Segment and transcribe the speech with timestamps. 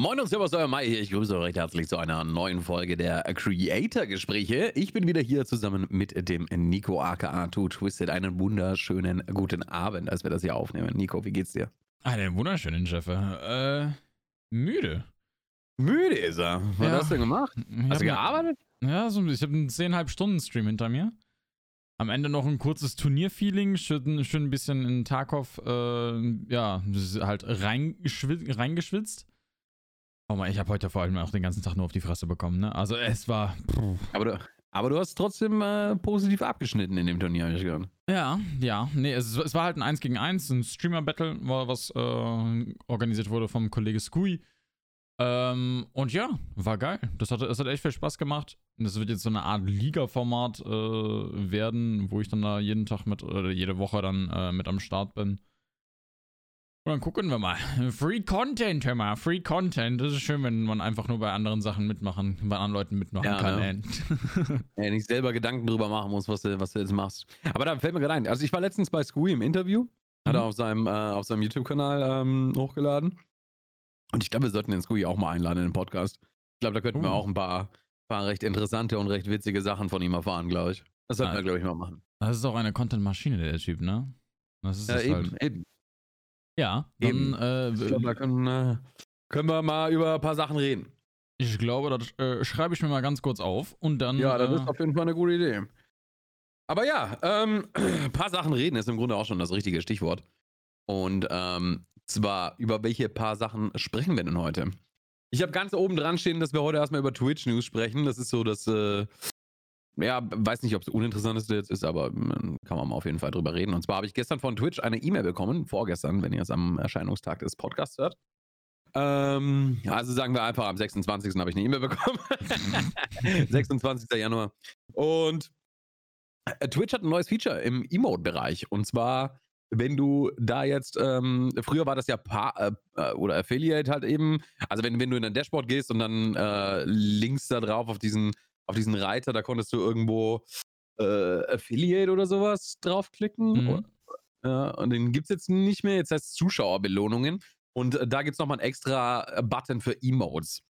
[0.00, 1.00] Moin und Servus, euer Mai hier.
[1.02, 4.72] Ich grüße euch recht herzlich zu einer neuen Folge der Creator-Gespräche.
[4.74, 8.08] Ich bin wieder hier zusammen mit dem Nico aka Two Twisted.
[8.08, 10.96] Einen wunderschönen guten Abend, als wir das hier aufnehmen.
[10.96, 11.70] Nico, wie geht's dir?
[12.02, 13.90] Einen wunderschönen Jeffer.
[13.90, 13.92] Äh,
[14.48, 15.04] müde.
[15.76, 16.62] Müde ist er.
[16.78, 16.92] Was Ja.
[16.94, 17.52] hast du denn gemacht?
[17.58, 18.58] Ich Hast du gearbeitet?
[18.82, 21.12] Ja, so, ich habe einen 10,5 Stunden Stream hinter mir.
[21.98, 26.82] Am Ende noch ein kurzes Turnier-Feeling, schön, schön ein bisschen in Tarkov, äh, ja,
[27.20, 28.56] halt reingeschwitzt.
[28.56, 29.26] reingeschwitzt.
[30.30, 32.28] Oh Mann, ich habe heute vor allem auch den ganzen Tag nur auf die Fresse
[32.28, 32.72] bekommen, ne?
[32.72, 33.56] Also es war.
[34.12, 34.38] Aber du,
[34.70, 37.88] aber du hast trotzdem äh, positiv abgeschnitten in dem Turnier, hab ich gehört.
[38.08, 38.88] Ja, ja.
[38.94, 43.28] Nee, es, es war halt ein 1 gegen 1, ein Streamer-Battle, war, was äh, organisiert
[43.28, 44.40] wurde vom Kollege Skui.
[45.18, 47.00] Ähm, und ja, war geil.
[47.18, 48.56] Das hat, das hat echt viel Spaß gemacht.
[48.78, 52.86] Und Das wird jetzt so eine Art Liga-Format äh, werden, wo ich dann da jeden
[52.86, 55.40] Tag mit, oder jede Woche dann äh, mit am Start bin.
[56.86, 57.56] Und dann gucken wir mal.
[57.90, 59.16] Free Content, hör mal.
[59.16, 60.00] Free Content.
[60.00, 63.24] Das ist schön, wenn man einfach nur bei anderen Sachen mitmachen, bei anderen Leuten mitmachen
[63.26, 63.58] Ja, kann.
[63.58, 63.82] ne?
[64.78, 67.26] Ja, nicht selber Gedanken drüber machen musst, was du, was du jetzt machst.
[67.52, 68.26] Aber da fällt mir gerade ein.
[68.26, 69.86] Also ich war letztens bei Scooey im Interview.
[70.26, 70.48] Hat er Mhm.
[70.48, 73.18] auf seinem, äh, auf seinem YouTube-Kanal ähm, hochgeladen.
[74.12, 76.18] Und ich glaube, wir sollten den Scooey auch mal einladen in den Podcast.
[76.22, 77.14] Ich glaube, da könnten wir Uh.
[77.14, 77.70] auch ein paar,
[78.08, 80.82] paar recht interessante und recht witzige Sachen von ihm erfahren, glaube ich.
[81.08, 81.36] Das sollten Ah.
[81.36, 82.02] wir, glaube ich, mal machen.
[82.20, 84.12] Das ist auch eine Content-Maschine, der Typ, ne?
[84.62, 85.42] Das ist Ja, es eben, halt.
[85.42, 85.62] eben.
[86.60, 87.32] Ja, Eben.
[87.32, 88.76] dann, Ich glaube, äh, da können, äh,
[89.30, 90.92] können wir mal über ein paar Sachen reden.
[91.38, 94.18] ich glaube, das äh, schreibe ich mir mal ganz kurz auf und dann.
[94.18, 95.62] Ja, das äh, ist auf jeden Fall eine gute Idee.
[96.66, 100.22] Aber ja, ähm, ein paar Sachen reden ist im Grunde auch schon das richtige Stichwort.
[100.86, 104.70] Und ähm, zwar, über welche paar Sachen sprechen wir denn heute?
[105.32, 108.04] Ich habe ganz oben dran stehen, dass wir heute erstmal über Twitch News sprechen.
[108.04, 109.06] Das ist so das, äh,
[109.96, 113.18] ja, weiß nicht, ob es uninteressanteste jetzt ist, aber ähm, kann man mal auf jeden
[113.18, 113.74] Fall drüber reden.
[113.74, 116.78] Und zwar habe ich gestern von Twitch eine E-Mail bekommen, vorgestern, wenn ihr es am
[116.78, 118.16] Erscheinungstag des Podcasts hört.
[118.94, 121.34] Ähm, also sagen wir einfach, am 26.
[121.36, 122.18] habe ich eine E-Mail bekommen.
[123.48, 124.08] 26.
[124.18, 124.52] Januar.
[124.94, 125.50] Und
[126.60, 128.70] äh, Twitch hat ein neues Feature im Emote-Bereich.
[128.70, 129.38] Und zwar,
[129.70, 134.04] wenn du da jetzt, ähm, früher war das ja Pa- äh, äh, oder Affiliate halt
[134.04, 134.38] eben.
[134.68, 137.98] Also wenn, wenn du in dein Dashboard gehst und dann äh, links da drauf auf
[137.98, 138.32] diesen,
[138.66, 140.44] auf diesen Reiter, da konntest du irgendwo
[140.98, 143.52] äh, Affiliate oder sowas draufklicken.
[143.52, 143.86] Mhm.
[144.44, 145.96] Ja, und den gibt es jetzt nicht mehr.
[145.96, 147.40] Jetzt heißt es Zuschauerbelohnungen.
[147.76, 150.62] Und äh, da gibt es nochmal einen extra äh, Button für Emotes.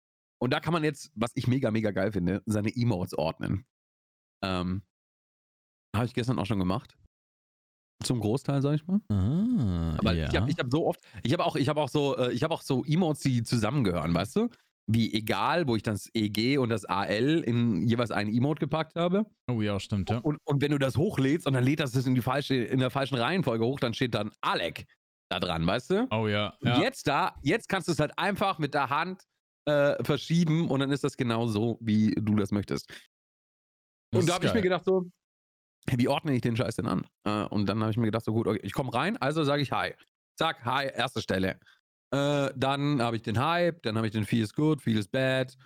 [0.43, 3.67] Und da kann man jetzt, was ich mega, mega geil finde, seine Emotes ordnen.
[4.43, 4.83] Ähm,
[5.95, 6.97] habe ich gestern auch schon gemacht.
[8.03, 9.01] Zum Großteil, sag ich mal.
[9.11, 10.29] Ah, Aber ja.
[10.29, 12.55] ich habe hab so oft, ich habe auch, ich habe auch so, äh, ich habe
[12.55, 14.49] auch so Emotes, die zusammengehören, weißt du?
[14.93, 19.25] Wie egal, wo ich das EG und das AL in jeweils einen Emote gepackt habe.
[19.49, 20.19] oh ja, stimmt, ja.
[20.19, 22.91] Und, und wenn du das hochlädst und dann lädt das in die falsche, in der
[22.91, 24.87] falschen Reihenfolge hoch, dann steht dann Alec
[25.31, 26.09] da dran, weißt du?
[26.11, 26.55] Oh ja.
[26.61, 26.81] Und ja.
[26.81, 29.23] jetzt da, jetzt kannst du es halt einfach mit der Hand
[29.67, 32.91] äh, verschieben und dann ist das genau so, wie du das möchtest.
[34.11, 35.11] Das und da habe ich mir gedacht so,
[35.87, 37.07] wie ordne ich den Scheiß denn an?
[37.25, 39.63] Äh, und dann habe ich mir gedacht so, gut, okay, ich komme rein, also sage
[39.63, 39.95] ich Hi.
[40.37, 41.61] Zack, Hi, erste Stelle.
[42.13, 45.57] Äh, dann habe ich den Hype, dann habe ich den Feels Good, Feels Bad,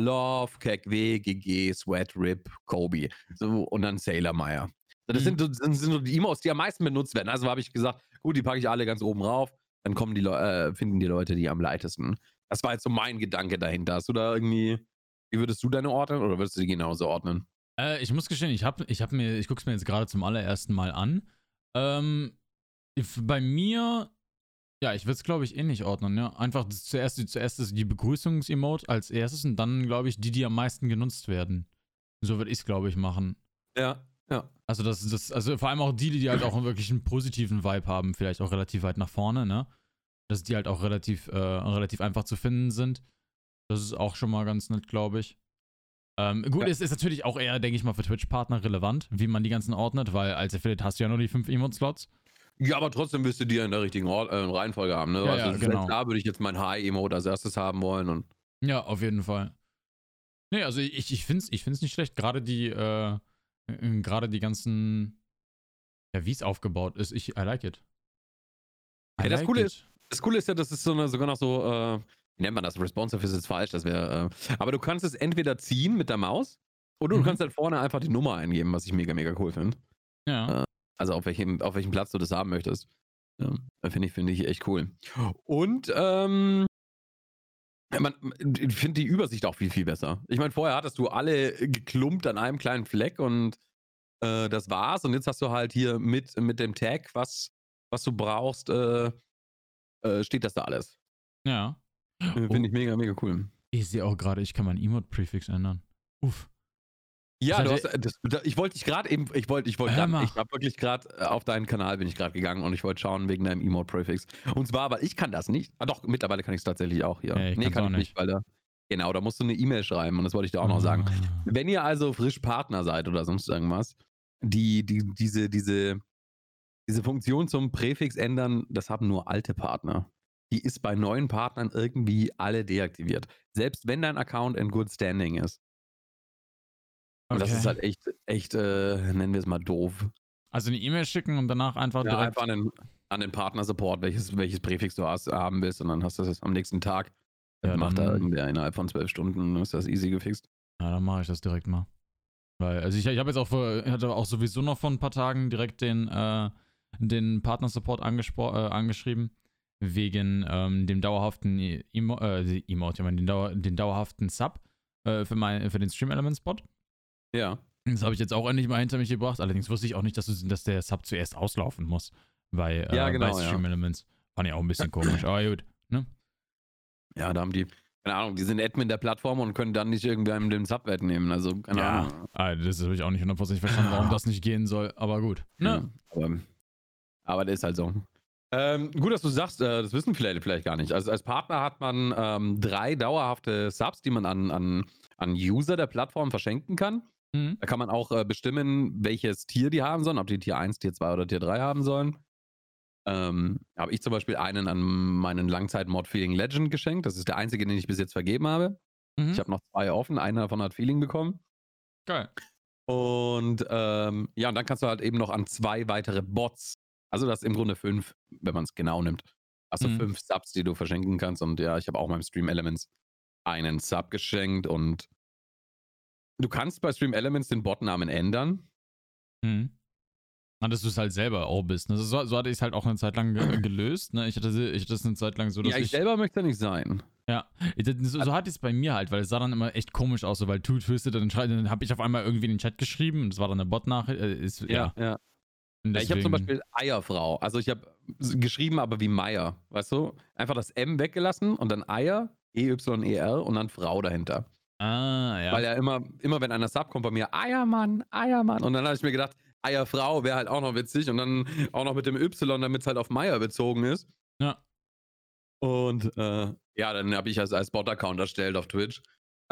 [0.00, 3.08] Love, KW, GG, Sweat, Rip, Kobe.
[3.34, 4.68] So, und dann Sailor Meyer.
[5.06, 5.24] Das, Mhm.
[5.24, 7.28] sind, so- das sind so die Emotes, die am meisten benutzt werden.
[7.28, 9.52] Also habe ich gesagt, gut, die packe ich alle ganz oben rauf.
[9.84, 12.16] Dann kommen die äh, finden die Leute die am leitesten.
[12.48, 13.94] Das war jetzt so mein Gedanke dahinter.
[13.94, 14.78] Hast du da irgendwie,
[15.30, 17.46] wie würdest du deine ordnen oder würdest du die genauso ordnen?
[17.78, 20.06] Äh, ich muss gestehen, ich habe ich hab mir, ich gucke es mir jetzt gerade
[20.06, 21.28] zum allerersten Mal an.
[21.76, 22.38] Ähm,
[23.22, 24.10] bei mir,
[24.82, 26.28] ja, ich würde es glaube ich ähnlich ordnen, ja.
[26.36, 30.44] Einfach zuerst, die- zuerst ist die Begrüßungsemote als erstes und dann glaube ich die, die
[30.44, 31.66] am meisten genutzt werden.
[32.20, 33.36] So würde ich es glaube ich machen.
[33.78, 34.48] Ja, ja.
[34.66, 37.86] Also das, das, also vor allem auch die, die halt auch wirklich einen positiven Vibe
[37.86, 39.66] haben, vielleicht auch relativ weit nach vorne, ne?
[40.28, 43.02] Dass die halt auch relativ, äh, relativ einfach zu finden sind.
[43.68, 45.36] Das ist auch schon mal ganz nett, glaube ich.
[46.18, 46.68] Ähm, gut, Ja.
[46.68, 49.74] es ist natürlich auch eher, denke ich mal, für Twitch-Partner relevant, wie man die ganzen
[49.74, 52.08] ordnet, weil als Affiliate hast du ja nur die fünf Emote-Slots.
[52.58, 55.12] Ja, aber trotzdem wirst du die in der richtigen Ort, äh, Reihenfolge haben.
[55.12, 55.24] Ne?
[55.24, 55.86] Ja, also ja, selbst genau.
[55.86, 58.08] Da würde ich jetzt mein High-Emote als erstes haben wollen.
[58.08, 58.26] Und
[58.62, 59.54] Ja, auf jeden Fall.
[60.52, 62.14] Nee, also ich, ich finde es ich find's nicht schlecht.
[62.14, 63.18] Gerade die, äh,
[63.68, 65.20] äh, gerade die ganzen,
[66.14, 67.12] ja, wie es aufgebaut ist.
[67.12, 67.78] Ich, I like it.
[69.20, 69.66] I Ja, das like Coole it.
[69.66, 71.98] ist- das Coole ist ja, das ist so eine, sogar noch so, äh,
[72.36, 72.78] wie nennt man das?
[72.78, 76.18] Responsive ist jetzt falsch, das wäre, äh, aber du kannst es entweder ziehen mit der
[76.18, 76.58] Maus
[77.02, 77.24] oder du Mhm.
[77.24, 79.78] kannst halt vorne einfach die Nummer eingeben, was ich mega, mega cool finde.
[80.28, 80.64] Ja.
[81.02, 82.86] Also auf welchem, auf welchem Platz du das haben möchtest.
[83.40, 83.52] Ja,
[83.90, 84.88] finde ich, finde ich echt cool.
[85.42, 86.64] Und, ähm,
[87.98, 88.14] man,
[88.56, 90.22] ich finde die Übersicht auch viel, viel besser.
[90.28, 93.58] Ich meine, vorher hattest du alle geklumpt an einem kleinen Fleck und
[94.22, 95.04] äh, das war's.
[95.04, 97.50] Und jetzt hast du halt hier mit, mit dem Tag, was,
[97.90, 99.10] was du brauchst, äh,
[100.04, 101.00] äh, steht das da alles.
[101.44, 101.82] Ja.
[102.20, 103.50] Äh, Finde ich mega, mega cool.
[103.72, 105.82] Ich sehe auch gerade, ich kann meinen Emote-Prefix ändern.
[106.20, 106.48] Uff.
[107.42, 109.94] Ja, Das du hat hast, das, ich wollte dich gerade eben, ich wollte, ich wollte
[109.94, 113.00] ich habe wirklich gerade äh, auf deinen Kanal bin ich gerade gegangen und ich wollte
[113.00, 114.26] schauen wegen deinem Emote-Prefix.
[114.54, 115.72] Und zwar, weil ich kann das nicht.
[115.78, 117.36] Ah, doch, mittlerweile kann ich es tatsächlich auch hier.
[117.36, 118.42] Ja, ich nee, kann auch ich nicht, weil da,
[118.88, 121.04] genau, da musst du eine E-Mail schreiben und das wollte ich dir auch noch sagen.
[121.08, 121.42] Ah.
[121.44, 123.96] Wenn ihr also frisch Partner seid oder sonst irgendwas,
[124.40, 125.98] die, die, diese, diese,
[126.88, 130.08] diese Funktion zum Präfix ändern, das haben nur alte Partner.
[130.52, 133.26] Die ist bei neuen Partnern irgendwie alle deaktiviert.
[133.52, 135.60] Selbst wenn dein Account in good standing ist.
[137.32, 140.08] Und das ist halt echt, echt, äh, nennen wir es mal doof.
[140.50, 142.36] Also eine E-Mail schicken und danach einfach Ja, direkt.
[142.38, 142.70] einfach an den,
[143.08, 146.42] an den Partner-Support, welches, welches Präfix du hast, haben willst und dann hast du das
[146.42, 147.12] am nächsten Tag.
[147.64, 150.48] Ja, macht da irgendwer innerhalb von zwölf Stunden, ist das easy gefixt.
[150.80, 151.86] Ja, dann mache ich das direkt mal.
[152.58, 155.10] Weil, also ich, ich habe jetzt auch vor, hatte auch sowieso noch vor ein paar
[155.12, 156.50] Tagen direkt den, äh,
[156.98, 159.30] den Partner-Support äh, angeschrieben.
[159.84, 164.60] Wegen ähm, dem dauerhaften E- Emo äh, Emote, ich meine, den, Dauer den dauerhaften Sub
[165.04, 166.56] äh, für, mein, für den Stream-Element-Spot.
[167.34, 167.58] Ja.
[167.84, 169.40] Das habe ich jetzt auch endlich mal hinter mich gebracht.
[169.40, 172.12] Allerdings wusste ich auch nicht, dass, du, dass der Sub zuerst auslaufen muss.
[172.52, 173.48] Bei, äh, Ja, genau, bei ja.
[173.48, 174.06] Stream Elements.
[174.34, 175.24] Fand ich auch ein bisschen komisch.
[175.24, 175.64] Aber gut.
[175.88, 176.06] Ne?
[177.16, 177.66] Ja, da haben die,
[178.04, 181.32] keine Ahnung, die sind Admin der Plattform und können dann nicht irgendwann den Subwert nehmen.
[181.32, 181.98] Also, keine Ja.
[182.00, 182.28] Ahnung.
[182.32, 184.92] Ah, das habe ich auch nicht hundertprozentig verstanden, warum das nicht gehen soll.
[184.96, 185.44] Aber gut.
[185.58, 185.90] Ne?
[186.14, 186.38] Ja, aber,
[187.24, 187.92] aber das ist halt so.
[188.54, 190.92] Ähm, gut, dass du sagst, äh, das wissen vielleicht, vielleicht gar nicht.
[190.92, 194.84] Also als Partner hat man ähm, drei dauerhafte Subs, die man an, an,
[195.16, 197.02] an User der Plattform verschenken kann.
[197.34, 197.56] Mhm.
[197.60, 200.78] Da kann man auch äh, bestimmen, welches Tier die haben sollen, ob die Tier 1,
[200.78, 202.16] Tier 2 oder Tier 3 haben sollen.
[203.06, 207.06] Ähm, habe ich zum Beispiel einen an meinen Langzeit-Mod Feeling Legend geschenkt.
[207.06, 208.78] Das ist der einzige, den ich bis jetzt vergeben habe.
[209.18, 209.32] Mhm.
[209.32, 210.18] Ich habe noch zwei offen.
[210.18, 211.40] Einer davon hat Feeling bekommen.
[212.06, 212.30] Geil.
[212.88, 216.74] Und ähm, ja, und dann kannst du halt eben noch an zwei weitere Bots,
[217.12, 219.22] also das ist im Grunde fünf, wenn man es genau nimmt.
[219.72, 219.98] Hast du Mhm.
[219.98, 221.42] fünf Subs, die du verschenken kannst.
[221.42, 222.88] Und ja, ich habe auch meinem Stream Elements
[223.44, 225.08] einen Sub geschenkt und
[226.42, 228.68] du kannst bei Stream Elements den Botnamen ändern.
[229.44, 229.70] Mhm.
[230.60, 231.90] Na, dass du es halt selber auch bist.
[231.90, 231.96] Ne?
[231.96, 234.14] So, so hatte ich es halt auch eine Zeit lang ge gelöst.
[234.14, 234.28] Ne?
[234.28, 235.90] Ich hatte ich hatte es eine Zeit lang so, dass ja, ich, ich.
[235.90, 237.02] selber möchte nicht sein.
[237.28, 237.48] Ja,
[237.82, 237.92] so,
[238.24, 240.38] so hatte ich es bei mir halt, weil es sah dann immer echt komisch aus,
[240.38, 243.30] so, weil du twisted, dann, dann habe ich auf einmal irgendwie in den Chat geschrieben,
[243.30, 244.20] das war dann eine Bot-Nachricht.
[244.20, 244.92] Äh, ja.
[244.98, 245.18] ja.
[245.84, 247.36] Und Ja, ich habe zum deswegen- Beispiel Eierfrau.
[247.36, 249.56] Also ich habe geschrieben, aber wie Meier.
[249.70, 250.14] Weißt du?
[250.34, 254.46] Einfach das M weggelassen und dann Eier, E-Y-E-R und dann Frau dahinter.
[254.82, 255.52] Ah, ja.
[255.52, 258.64] Weil ja immer, immer wenn einer Sub kommt bei mir, Eiermann, Eiermann.
[258.64, 261.84] Und dann habe ich mir gedacht, Eierfrau wäre halt auch noch witzig und dann auch
[261.84, 264.08] noch mit dem Y, damit es halt auf Meier bezogen ist.
[264.40, 264.60] Ja.
[265.60, 269.00] Und äh, ja, dann habe ich als, als Bot-Account erstellt auf Twitch.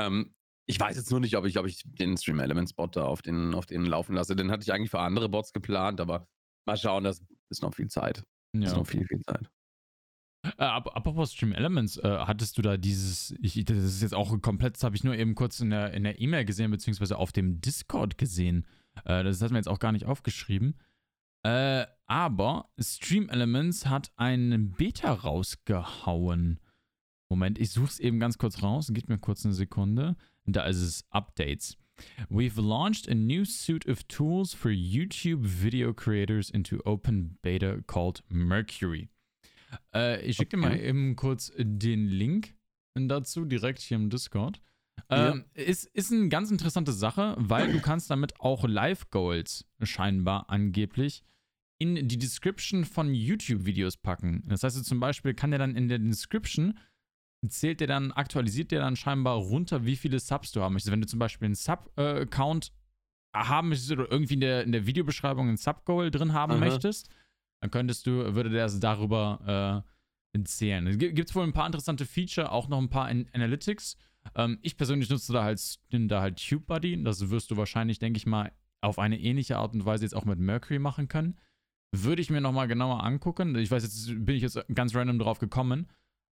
[0.00, 0.34] Ähm,
[0.66, 3.22] ich weiß jetzt nur nicht, ob ich, ob ich den Stream Elements Bot da auf
[3.22, 4.34] den, auf den laufen lasse.
[4.34, 6.26] Den hatte ich eigentlich für andere Bots geplant, aber
[6.66, 8.24] mal schauen, das ist noch viel Zeit.
[8.52, 8.78] Das ist ja.
[8.78, 9.48] noch viel, viel Zeit.
[10.42, 14.40] Äh, ap- apropos Stream Elements, äh, hattest du da dieses, ich, das ist jetzt auch
[14.40, 18.16] komplett, das habe ich nur eben kurz in der E-Mail gesehen, beziehungsweise auf dem Discord
[18.16, 18.66] gesehen.
[19.04, 20.78] Äh, das hat mir jetzt auch gar nicht aufgeschrieben.
[21.42, 26.60] Äh, aber Stream Elements hat einen Beta rausgehauen.
[27.30, 28.90] Moment, ich suche es eben ganz kurz raus.
[28.92, 30.16] Gib mir kurz eine Sekunde.
[30.46, 31.76] Da ist es Updates.
[32.28, 38.22] We've launched a new suite of tools for YouTube video creators into open beta called
[38.30, 39.10] Mercury.
[39.94, 40.88] Äh, ich schicke dir mal Okay.
[40.88, 42.54] eben kurz den Link
[42.94, 44.60] dazu, direkt hier im Discord.
[45.10, 45.30] Ja.
[45.32, 51.22] Ähm, ist, ist eine ganz interessante Sache, weil du kannst damit auch Live-Goals scheinbar angeblich
[51.78, 54.44] in die Description von YouTube-Videos packen.
[54.46, 56.78] Das heißt, zum Beispiel kann der dann in der Description
[57.48, 60.92] zählt der dann, aktualisiert der dann scheinbar runter, wie viele Subs du haben möchtest.
[60.92, 62.72] Wenn du zum Beispiel einen Sub-Account
[63.34, 66.60] haben möchtest oder irgendwie in der, in der Videobeschreibung ein Sub-Goal drin haben Aha.
[66.60, 67.08] möchtest,
[67.60, 69.84] dann könntest du, würde der darüber
[70.34, 70.86] äh, zählen.
[70.86, 73.96] Es gibt wohl ein paar interessante Feature, auch noch ein paar in Analytics.
[74.34, 77.02] Ähm, ich persönlich nutze da halt, da halt TubeBuddy.
[77.02, 80.24] Das wirst du wahrscheinlich, denke ich mal, auf eine ähnliche Art und Weise jetzt auch
[80.24, 81.38] mit Mercury machen können.
[81.92, 83.56] Würde ich mir nochmal genauer angucken.
[83.56, 85.88] Ich weiß, jetzt bin ich jetzt ganz random drauf gekommen.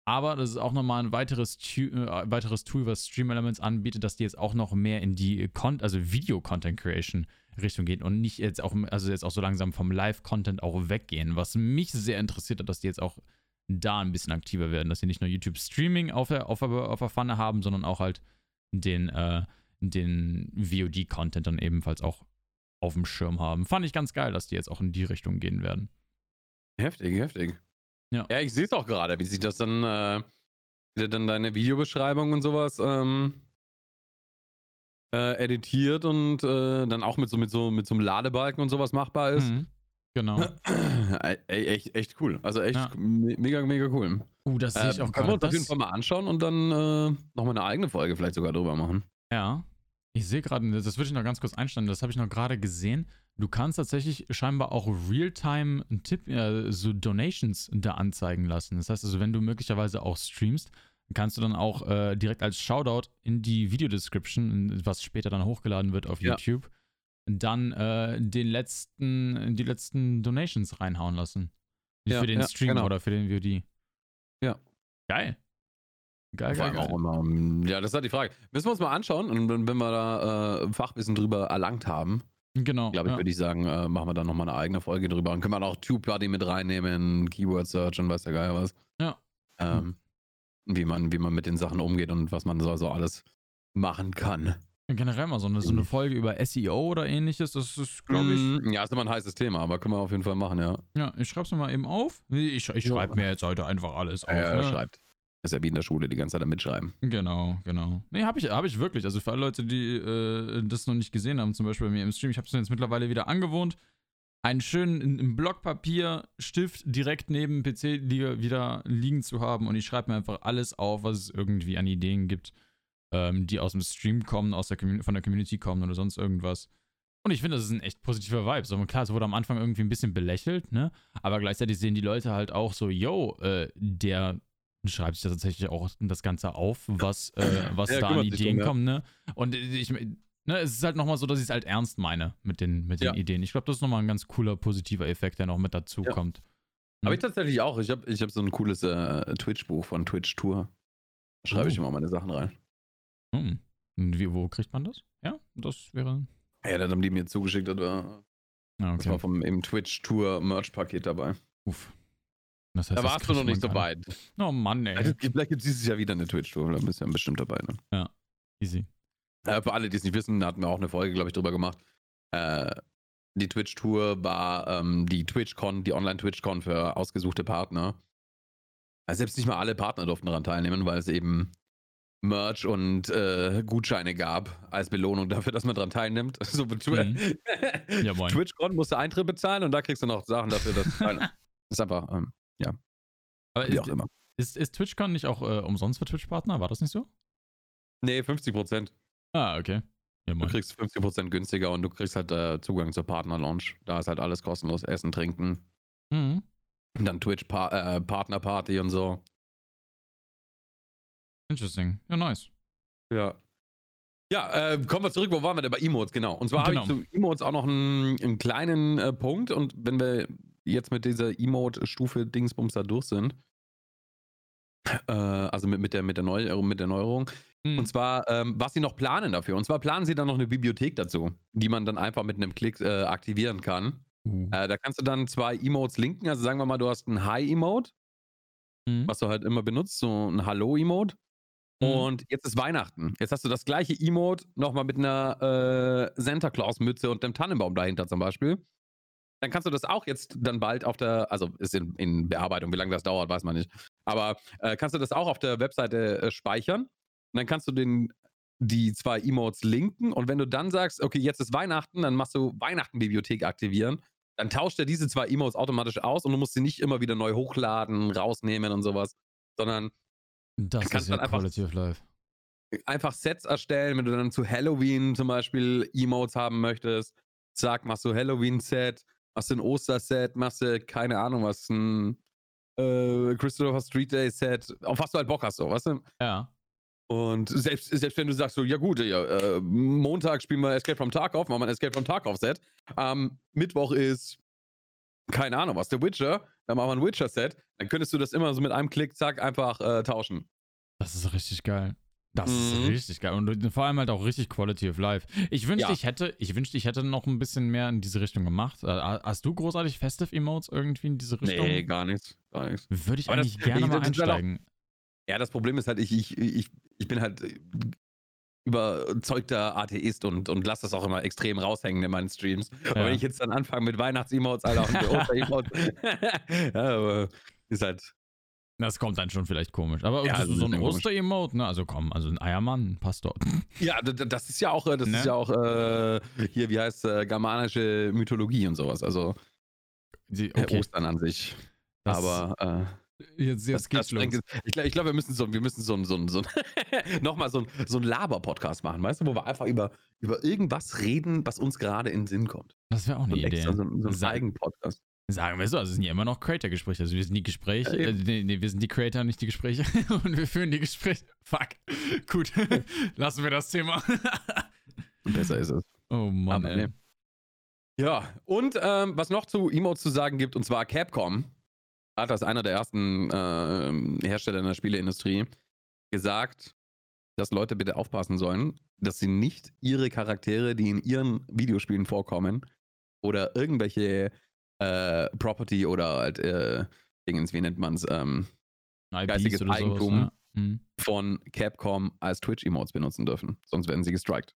[0.04, 1.90] Aber das ist auch nochmal ein weiteres, äh,
[2.30, 5.80] weiteres Tool, was Stream Elements anbietet, dass die jetzt auch noch mehr in die Con
[5.80, 7.26] also Video-Content Creation
[7.62, 11.36] Richtung geht und nicht jetzt auch, also jetzt auch so langsam vom Live-Content auch weggehen.
[11.36, 13.18] Was mich sehr interessiert hat, dass die jetzt auch
[13.68, 16.68] da ein bisschen aktiver werden, dass sie nicht nur YouTube Streaming auf der, auf der,
[16.68, 18.20] auf der Pfanne haben, sondern auch halt
[18.72, 19.42] den, äh,
[19.80, 22.24] den VOD-Content dann ebenfalls auch
[22.80, 23.64] auf dem Schirm haben.
[23.64, 25.88] Fand ich ganz geil, dass die jetzt auch in die Richtung gehen werden.
[26.78, 27.58] Heftig, heftig.
[28.12, 28.26] Ja.
[28.30, 30.22] Ja, ich sehe es auch gerade, wie sich das dann, äh,
[30.94, 33.34] wie dann deine Videobeschreibung und sowas ähm,
[35.14, 38.68] äh, editiert und äh, dann auch mit so, mit, so, mit so einem Ladebalken und
[38.68, 39.48] sowas machbar ist.
[39.50, 39.66] Mhm.
[40.14, 40.42] Genau.
[41.48, 42.38] Ey, echt, echt cool.
[42.42, 42.90] Also echt Ja.
[42.96, 44.20] me- mega, mega cool.
[44.46, 45.34] Uh, das sehe ich auch können wir gerade.
[45.34, 48.34] uns auf jeden Das- Fall mal anschauen und dann äh, nochmal eine eigene Folge vielleicht
[48.34, 49.02] sogar drüber machen.
[49.32, 49.64] Ja.
[50.14, 52.58] Ich sehe gerade, das würde ich noch ganz kurz einstellen, das habe ich noch gerade
[52.58, 53.06] gesehen.
[53.38, 58.76] Du kannst tatsächlich scheinbar auch Realtime Tipp, äh, so Donations da anzeigen lassen.
[58.76, 60.70] Das heißt also, wenn du möglicherweise auch streamst,
[61.14, 65.92] kannst du dann auch äh, direkt als Shoutout in die Videodescription, was später dann hochgeladen
[65.92, 66.32] wird auf Ja.
[66.32, 66.70] YouTube,
[67.26, 71.50] dann äh, den letzten, die letzten Donations reinhauen lassen.
[72.08, 72.84] Ja, für den ja, Stream genau.
[72.84, 73.64] oder für den VOD.
[74.42, 74.58] Ja.
[75.08, 75.36] Geil.
[76.36, 76.90] Geil, geil, geil.
[76.90, 78.32] immer, ähm, ja, das ist halt die Frage.
[78.52, 82.22] Müssen wir uns mal anschauen und wenn, wir da äh, Fachwissen drüber erlangt haben,
[82.54, 82.90] Genau.
[82.90, 83.18] glaube ich, ja.
[83.18, 85.62] würde ich sagen, äh, machen wir dann nochmal eine eigene Folge drüber und können wir
[85.62, 88.74] auch TubeBuddy mit reinnehmen, Keyword Search und weiß der Geil was.
[89.00, 89.18] Ja.
[89.58, 89.96] Ähm,
[90.66, 93.24] wie, man, wie man mit den Sachen umgeht und was man so, so alles
[93.74, 94.54] machen kann.
[94.88, 98.40] Generell mal so eine, so eine Folge über SEO oder ähnliches, das ist, glaube ich.
[98.40, 100.78] Mm, Ja, ist immer ein heißes Thema, aber können wir auf jeden Fall machen, ja.
[100.96, 102.22] Ja, ich schreib's mir mal eben auf.
[102.30, 104.32] Ich, ich schreibe mir jetzt heute einfach alles auf.
[104.32, 104.62] Ja, ja, ne?
[104.62, 105.00] schreibt.
[105.42, 106.92] Ist ja wie in der Schule, die ganze Zeit am mitschreiben.
[107.00, 108.02] Genau, genau.
[108.10, 109.04] Nee, habe ich, hab ich wirklich.
[109.04, 112.04] Also für alle Leute, die äh, das noch nicht gesehen haben, zum Beispiel bei mir
[112.04, 113.76] im Stream, ich habe es mir jetzt mittlerweile wieder angewohnt,
[114.46, 119.84] einen schönen im Blockpapier Stift direkt neben PC li wieder liegen zu haben und ich
[119.84, 122.52] schreibe mir einfach alles auf, was es irgendwie an Ideen gibt,
[123.12, 126.68] ähm, die aus dem Stream kommen, aus der von der Community kommen oder sonst irgendwas.
[127.24, 128.66] Und ich finde, das ist ein echt positiver Vibe.
[128.66, 130.92] So, klar, es wurde am Anfang irgendwie ein bisschen belächelt, ne?
[131.22, 134.40] Aber gleichzeitig sehen die Leute halt auch so, yo, äh, der
[134.84, 138.60] schreibt sich da tatsächlich auch das Ganze auf, was, äh, was Ja, da an Ideen
[138.60, 139.02] kommt, ne?
[139.34, 139.92] Und ich,
[140.46, 143.00] ne, es ist halt nochmal so, dass ich es halt ernst meine mit den, mit
[143.00, 143.14] den Ja.
[143.14, 143.42] Ideen.
[143.42, 146.12] Ich glaube, das ist nochmal ein ganz cooler, positiver Effekt, der noch mit dazu Ja.
[146.12, 146.42] kommt.
[147.04, 147.78] Habe ich tatsächlich auch.
[147.78, 150.68] Ich habe ich hab so ein cooles äh, Twitch-Buch von Twitch Tour.
[151.44, 151.82] Da schreibe ich Oh.
[151.82, 152.52] immer meine Sachen rein.
[153.34, 153.60] Hm.
[153.96, 155.02] Wie, wo kriegt man das?
[155.24, 156.26] Ja, das wäre.
[156.64, 157.68] Ja, das haben die mir zugeschickt.
[157.68, 158.24] Das war,
[158.82, 159.20] Ah, das war okay.
[159.20, 161.34] vom im Twitch Tour Merch-Paket dabei.
[161.64, 161.92] Uff.
[162.74, 164.04] Das heißt, Da warst du noch nicht weit.
[164.38, 165.14] Oh Mann, ey.
[165.18, 166.72] Vielleicht gibt es dieses Jahr wieder eine Twitch-Tour.
[166.72, 167.58] Da bist du ja bestimmt dabei.
[167.92, 168.10] Ne?
[168.60, 168.84] Easy.
[169.46, 171.32] Äh, für alle, die es nicht wissen, da hatten wir auch eine Folge, glaube ich,
[171.32, 171.78] drüber gemacht.
[172.32, 172.74] Äh,
[173.38, 177.94] die Twitch-Tour war ähm, die TwitchCon, die Online-TwitchCon für ausgesuchte Partner.
[179.08, 181.52] Also selbst nicht mal alle Partner durften daran teilnehmen, weil es eben
[182.22, 186.38] Merch und äh, Gutscheine gab als Belohnung dafür, dass man daran teilnimmt.
[186.44, 187.38] So, Mhm.
[188.02, 188.14] Ja.
[188.14, 191.04] TwitchCon musst du Eintritt bezahlen und da kriegst du noch Sachen dafür, dass du
[191.70, 192.32] ist einfach, ähm,
[193.54, 194.06] Aber wie ist, auch immer.
[194.38, 196.60] ist, ist TwitchCon nicht auch äh, umsonst für Twitch-Partner?
[196.60, 197.06] War das nicht so?
[198.02, 198.92] Nee, 50 Prozent.
[199.36, 199.82] Ah, okay.
[200.28, 203.74] Ja, Du kriegst 50% günstiger und du kriegst halt äh, Zugang zur Partner-Lounge.
[203.84, 204.82] Da ist halt alles kostenlos.
[204.82, 205.64] Essen, Trinken.
[206.10, 206.42] Mhm.
[206.98, 209.22] Und dann Twitch-Partner-Party und so.
[211.50, 212.00] Interesting.
[212.08, 212.48] Ja, nice.
[213.12, 213.34] Ja.
[214.32, 215.30] Ja, äh, kommen wir zurück.
[215.30, 216.12] Wo waren wir denn bei Emotes?
[216.12, 216.34] Genau.
[216.34, 217.00] Und zwar habe ich Genau.
[217.02, 219.50] zu Emotes auch noch einen, einen kleinen äh, Punkt.
[219.52, 220.26] Und wenn wir
[220.64, 223.36] jetzt mit dieser Emote-Stufe Dingsbums da durch sind,
[225.08, 227.30] äh, also mit, mit, der, mit, der Neu mit der Neuerung,
[227.66, 227.78] Mhm.
[227.80, 229.56] Und zwar, ähm, was sie noch planen dafür.
[229.56, 232.54] Und zwar planen sie dann noch eine Bibliothek dazu, die man dann einfach mit einem
[232.54, 234.04] Klick äh, aktivieren kann.
[234.26, 234.48] Uh.
[234.52, 236.28] Äh, da kannst du dann zwei Emotes linken.
[236.28, 237.90] Also sagen wir mal, du hast ein Hi-Emote,
[238.88, 239.08] Mhm.
[239.08, 241.16] was du halt immer benutzt, so ein Hallo-Emote.
[241.82, 241.88] Mhm.
[241.88, 243.14] Und jetzt ist Weihnachten.
[243.18, 247.74] Jetzt hast du das gleiche Emote nochmal mit einer äh, Santa Claus-Mütze und einem Tannenbaum
[247.74, 248.64] dahinter zum Beispiel.
[249.42, 252.72] Dann kannst du das auch jetzt dann bald auf der, also ist in, in Bearbeitung,
[252.72, 253.70] wie lange das dauert, weiß man nicht.
[254.06, 256.82] Aber äh, kannst du das auch auf der Webseite äh, speichern.
[256.82, 256.88] Und
[257.34, 258.12] dann kannst du den,
[258.58, 260.12] die zwei Emotes linken.
[260.12, 264.02] Und wenn du dann sagst, okay, jetzt ist Weihnachten, dann machst du Weihnachten-Bibliothek aktivieren.
[264.38, 267.14] Dann tauscht er diese zwei Emotes automatisch aus und du musst sie nicht immer wieder
[267.14, 269.16] neu hochladen, rausnehmen und sowas,
[269.58, 269.90] sondern
[270.56, 272.02] Das kannst ist ja dann einfach- Quality of Life.
[272.84, 277.14] einfach Sets erstellen, wenn du dann zu Halloween zum Beispiel Emotes haben möchtest.
[277.58, 279.02] Sag, machst du Halloween-Set,
[279.34, 282.18] machst du ein Oster-Set, machst du, keine Ahnung, was, ein
[282.76, 286.00] äh, Christopher Street Day-Set, auf was du halt Bock hast, so, weißt du?
[286.20, 286.52] Ja.
[287.08, 290.96] Und selbst, selbst wenn du sagst, so, ja gut, ja, äh, Montag spielen wir Escape
[290.96, 292.60] from Tarkov, machen wir ein Escape from Tarkov-Set.
[292.96, 294.38] Am Mittwoch ist,
[295.30, 297.56] keine Ahnung was, The Witcher, dann machen wir ein Witcher-Set.
[297.78, 300.48] Dann könntest du das immer so mit einem Klick, zack, einfach äh, tauschen.
[300.98, 301.94] Das ist richtig geil.
[302.36, 302.86] Das ist Mhm.
[302.86, 303.32] richtig geil.
[303.32, 305.26] Und vor allem halt auch richtig Quality of Life.
[305.50, 305.92] Ich wünschte, Ja.
[305.94, 308.84] ich hätte, ich wünschte, ich hätte noch ein bisschen mehr in diese Richtung gemacht.
[308.84, 311.66] Äh, Hast du großartig Festive Emotes irgendwie in diese Richtung?
[311.66, 312.36] Nee, gar nichts.
[312.52, 312.86] Gar nichts.
[312.90, 314.66] Würde ich Aber das- eigentlich gerne ich- mal das ist halt auch- einsteigen.
[315.28, 317.58] Ja, das Problem ist halt, ich, ich, ich, ich bin halt äh,
[318.64, 322.70] überzeugter Atheist und, und lasse das auch immer extrem raushängen in meinen Streams.
[322.90, 323.06] Aber Ja.
[323.06, 325.92] wenn ich jetzt dann anfange mit Weihnachts-Emotes, Alter, und Oster-Emotes,
[326.74, 327.28] ja, aber
[327.68, 328.02] ist halt,
[328.78, 330.04] Das kommt dann schon vielleicht komisch.
[330.04, 330.74] Aber Ja, so, ist so ein.
[330.82, 331.66] Oster-Emote, ne?
[331.66, 333.38] Also komm, also ein Eiermann passt dort.
[333.80, 335.18] ja, das ist ja auch, äh, das Ne?
[335.18, 336.20] ist ja auch äh,
[336.52, 339.02] hier, wie heißt äh, germanische Mythologie und sowas.
[339.02, 339.34] Also,
[340.28, 340.78] die, äh, okay.
[340.78, 341.56] Ostern an sich.
[342.04, 342.84] Das- Aber äh,
[343.38, 344.40] Jetzt, jetzt das, geht's das, los.
[344.64, 346.42] ich glaube, glaub, wir müssen so, wir müssen so, ein- so, so,
[347.22, 349.90] nochmal so, ein- so ein Laber-Podcast machen, weißt du, wo wir einfach über,
[350.20, 352.76] über irgendwas reden, was uns gerade in den Sinn kommt.
[352.90, 353.56] Das wäre auch So eine ein Idee.
[353.56, 355.00] extra, so, ein- so ein Sa- Eigen-Podcast.
[355.28, 357.02] Sagen wir so, also es sind ja immer noch Creator-Gespräche.
[357.02, 359.82] Also wir sind die Gespräche, äh, nee, nee, wir sind die Creator, nicht die Gespräche.
[360.24, 361.24] Und wir führen die Gespräche.
[361.42, 361.70] Fuck.
[362.28, 362.52] Gut.
[363.16, 364.02] Lassen wir das Thema.
[365.24, 365.82] Besser ist es.
[366.10, 366.88] oh Mann, Aber ey.
[367.98, 371.46] Ja, und ähm, was noch zu Emotes zu sagen gibt, und zwar Capcom
[372.18, 375.46] hat als einer der ersten ähm, Hersteller in der Spieleindustrie
[376.12, 376.76] gesagt,
[377.38, 382.60] dass Leute bitte aufpassen sollen, dass sie nicht ihre Charaktere, die in ihren Videospielen vorkommen,
[383.22, 384.30] oder irgendwelche
[384.78, 386.84] äh, Property oder halt, äh,
[387.28, 388.46] Dingens, wie nennt man es, ähm,
[389.10, 390.14] geistiges oder sowas, Eigentum.
[390.14, 390.32] ja.
[390.58, 390.80] Mhm.
[390.98, 393.58] von Capcom als Twitch-Emotes benutzen dürfen.
[393.66, 394.54] Sonst werden sie gestrikt.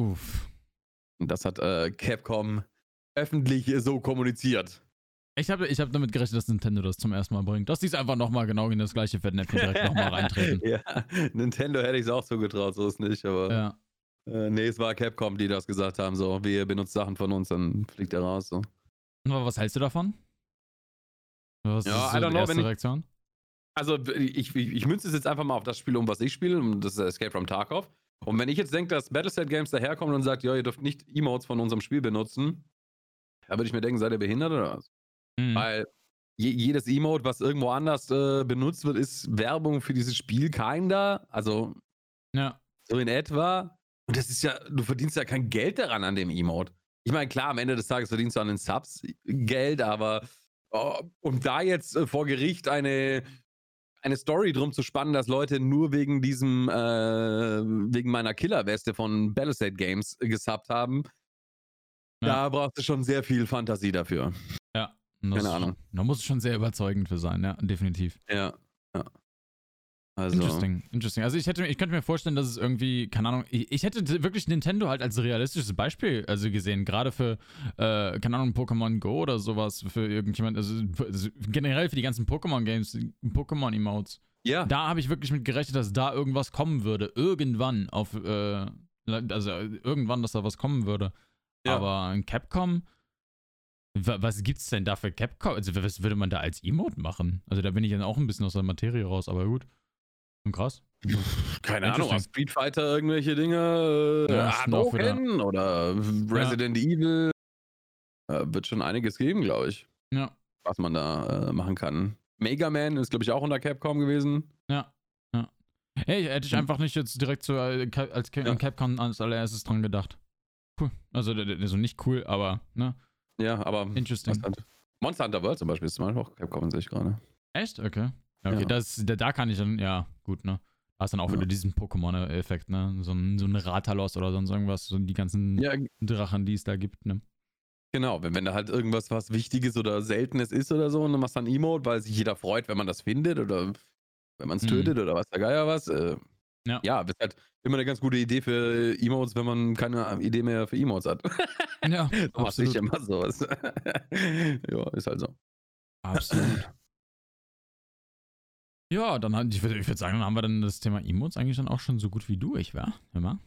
[0.00, 0.48] Uff.
[1.20, 2.64] Und das hat äh, Capcom
[3.14, 4.82] öffentlich so kommuniziert.
[5.38, 7.68] Ich habe ich hab damit gerechnet, dass Nintendo das zum ersten Mal bringt.
[7.68, 10.60] Dass die es einfach nochmal genau in das gleiche Fettnäpfchen direkt nochmal reintreten.
[10.68, 10.80] ja,
[11.34, 13.78] Nintendo hätte ich es auch zugetraut, so ist nicht, aber Ja.
[14.26, 17.48] äh, nee, es war Capcom, die das gesagt haben, so, wir benutzt Sachen von uns,
[17.48, 18.62] dann fliegt er raus, so.
[19.26, 20.14] Und was hältst du davon?
[21.64, 23.04] Was Ja, ist I so don't die know, erste Reaktion?
[23.76, 26.32] Also, ich, ich, ich münze es jetzt einfach mal auf das Spiel um, was ich
[26.32, 27.90] spiele, um das Escape from Tarkov.
[28.26, 31.08] Und wenn ich jetzt denke, dass Battleset Games daherkommt und sagt, ja, ihr dürft nicht
[31.08, 32.64] Emotes von unserem Spiel benutzen,
[33.46, 34.90] da würde ich mir denken, seid ihr behindert oder was?
[35.38, 35.54] Mhm.
[35.54, 35.86] Weil
[36.38, 41.26] je, jedes Emote, was irgendwo anders äh, benutzt wird, ist Werbung für dieses Spiel kinder.
[41.30, 41.74] Also
[42.34, 42.60] Ja.
[42.88, 43.78] so in etwa.
[44.06, 46.72] Und das ist ja, du verdienst ja kein Geld daran an dem Emote.
[47.04, 50.26] Ich meine, klar, am Ende des Tages verdienst du an den Subs Geld, aber
[50.70, 53.22] oh, um da jetzt äh, vor Gericht eine,
[54.02, 59.34] eine Story drum zu spannen, dass Leute nur wegen diesem, äh, wegen meiner Killerweste von
[59.34, 61.02] Battlestate Games gesubbt haben,
[62.22, 62.28] Ja.
[62.28, 64.32] da brauchst du schon sehr viel Fantasie dafür.
[65.22, 65.68] Das keine Ahnung.
[65.74, 68.18] Schon, da muss es schon sehr überzeugend für sein, ja, definitiv.
[68.30, 68.54] Ja,
[68.96, 69.04] ja.
[70.20, 71.24] Also, Interesting, interesting.
[71.24, 74.22] Also ich hätte, ich könnte mir vorstellen, dass es irgendwie, keine Ahnung, ich, ich hätte
[74.22, 77.38] wirklich Nintendo halt als realistisches Beispiel also gesehen, gerade für,
[77.76, 82.26] äh, keine Ahnung, Pokémon Go oder sowas, für irgendjemand, also, also generell für die ganzen
[82.26, 84.20] Pokémon-Games, Pokémon-Emotes.
[84.44, 88.66] ja, Da habe ich wirklich mit gerechnet, dass da irgendwas kommen würde, irgendwann auf, äh,
[89.06, 91.12] also irgendwann, dass da was kommen würde.
[91.66, 91.76] Ja.
[91.76, 92.82] Aber in Capcom,
[93.98, 95.54] wa- was gibt's denn da für Capcom?
[95.54, 97.42] Also was würde man da als Emote machen?
[97.48, 99.66] Also da bin ich dann auch ein bisschen aus der Materie raus, aber gut.
[100.44, 100.82] Schon krass.
[101.62, 107.30] keine Ahnung, Street Fighter irgendwelche Dinge, äh, Ja, Hadouken oder Resident Evil.
[108.30, 112.16] Äh, wird schon einiges geben, glaube ich, Ja, was man da äh, machen kann.
[112.38, 114.50] Mega Man ist, glaube ich, auch unter Capcom gewesen.
[114.70, 114.92] ja,
[115.34, 115.50] ja.
[116.06, 116.60] Hey, hätte ich Hm.
[116.60, 118.44] einfach nicht jetzt direkt so äh, als Ja.
[118.44, 120.18] an Capcom als allererstes dran gedacht.
[120.80, 120.90] Cool.
[121.12, 122.94] Also, also nicht cool, aber, ne?
[123.40, 124.40] Ja, aber Interesting.
[125.02, 127.18] Monster Hunter World zum Beispiel ist zum Beispiel auch Capcom, sehe ich gerade.
[127.54, 127.78] Echt?
[127.80, 128.10] Okay.
[128.44, 128.64] Ja, okay, Ja.
[128.66, 130.60] Das, da, da kann ich dann, ja, gut, ne?
[130.98, 131.34] Da ist dann auch Ja.
[131.34, 132.96] wieder diesen Pokémon-Effekt, ne?
[133.02, 136.64] So ein, so ein Ratalos oder sonst irgendwas, so die ganzen Ja, Drachen, die es
[136.64, 137.20] da gibt, ne?
[137.92, 138.22] genau.
[138.22, 141.36] Wenn, wenn da halt irgendwas was Wichtiges oder Seltenes ist oder so und dann machst
[141.36, 143.72] du dann Emote, weil sich jeder freut, wenn man das findet oder
[144.38, 144.68] wenn man es Mhm.
[144.70, 145.88] tötet oder was der Geier was.
[145.88, 146.16] Äh,
[146.66, 146.80] Ja.
[146.84, 150.66] ja, ist halt immer eine ganz gute Idee für Emotes, wenn man keine Idee mehr
[150.68, 151.22] für Emotes hat.
[151.82, 152.76] Ja, So mach ich absolut.
[152.76, 153.40] immer sowas.
[154.70, 155.34] ja, ist halt so.
[156.02, 156.70] Absolut.
[158.92, 161.56] Ja, dann ich würde ich würd sagen, dann haben wir dann das Thema Emotes eigentlich
[161.56, 162.92] dann auch schon so gut wie durch, wa?
[163.14, 163.38] Immer?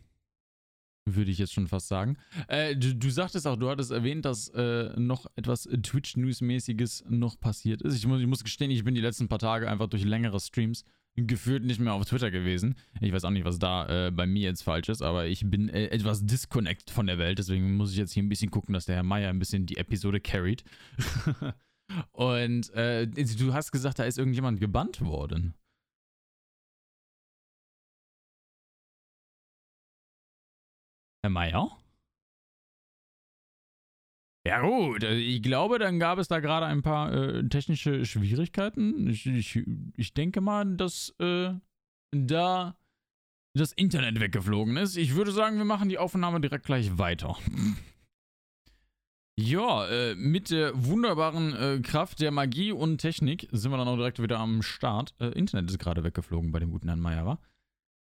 [1.05, 2.17] Würde ich jetzt schon fast sagen.
[2.47, 7.81] Äh, du, du sagtest auch, du hattest erwähnt, dass äh, noch etwas Twitch-News-mäßiges noch passiert
[7.81, 7.95] ist.
[7.95, 10.85] Ich muss, ich muss gestehen, ich bin die letzten paar Tage einfach durch längere Streams
[11.15, 12.75] gefühlt nicht mehr auf Twitter gewesen.
[13.01, 15.67] Ich weiß auch nicht, was da äh, bei mir jetzt falsch ist, aber ich bin
[15.69, 17.37] äh, etwas disconnect von der Welt.
[17.37, 19.77] Deswegen muss ich jetzt hier ein bisschen gucken, dass der Herr Meier ein bisschen die
[19.77, 20.63] Episode carried.
[22.11, 25.53] Und äh, du hast gesagt, da ist irgendjemand gebannt worden.
[31.23, 31.77] Herr Meier?
[34.45, 39.07] Ja gut, äh, ich glaube, dann gab es da gerade ein paar äh, technische Schwierigkeiten.
[39.07, 39.63] Ich, ich,
[39.95, 41.53] ich denke mal, dass äh,
[42.11, 42.75] da
[43.55, 44.97] das Internet weggeflogen ist.
[44.97, 47.37] Ich würde sagen, wir machen die Aufnahme direkt gleich weiter.
[49.35, 53.95] Ja, äh, mit der wunderbaren äh, Kraft der Magie und Technik sind wir dann auch
[53.95, 55.15] direkt wieder am Start.
[55.19, 57.39] Äh, Internet ist gerade weggeflogen bei dem guten Herrn Meier, wa?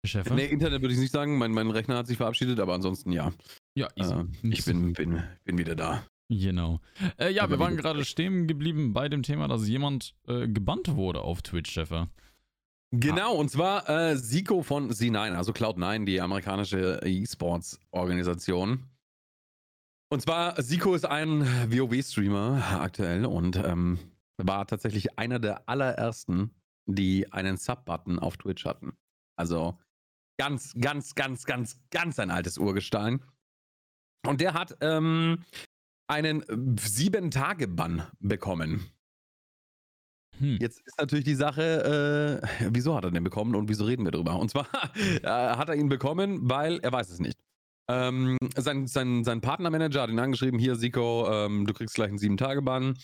[0.02, 0.30] Herr Chef?
[0.30, 1.38] Nee, Internet würde ich nicht sagen.
[1.38, 3.34] Mein, mein Rechner hat sich verabschiedet, aber ansonsten ja.
[3.76, 4.14] Ja, easy.
[4.14, 6.06] Äh, ich bin, bin, bin wieder da.
[6.30, 6.80] Genau.
[7.18, 10.96] Äh, ja, Aber wir waren gerade stehen geblieben bei dem Thema, dass jemand äh, gebannt
[10.96, 12.08] wurde auf Twitch, Cheffe.
[12.92, 18.84] Genau, und zwar äh, Siko von C9, also Cloud9, die amerikanische E-Sports-Organisation.
[20.12, 21.42] Und zwar, Siko ist ein
[21.72, 24.00] WoW-Streamer aktuell und ähm,
[24.38, 26.50] war tatsächlich einer der allerersten,
[26.88, 28.94] die einen Sub-Button auf Twitch hatten.
[29.36, 29.78] Also
[30.40, 33.24] ganz, ganz, ganz, ganz, ganz ein altes Urgestein.
[34.26, 35.44] Und der hat ähm,
[36.08, 36.44] einen
[36.80, 38.90] Sieben-Tage-Bann bekommen.
[40.40, 40.58] Hm.
[40.60, 44.12] Jetzt ist natürlich die Sache, äh, wieso hat er den bekommen und wieso reden wir
[44.12, 44.40] drüber?
[44.40, 47.38] Und zwar äh, hat er ihn bekommen, weil er weiß es nicht.
[47.90, 52.20] Ähm, sein, sein, sein Partnermanager hat ihn angeschrieben, hier Siko, ähm, du kriegst gleich einen
[52.20, 52.96] Sieben-Tage-Bann.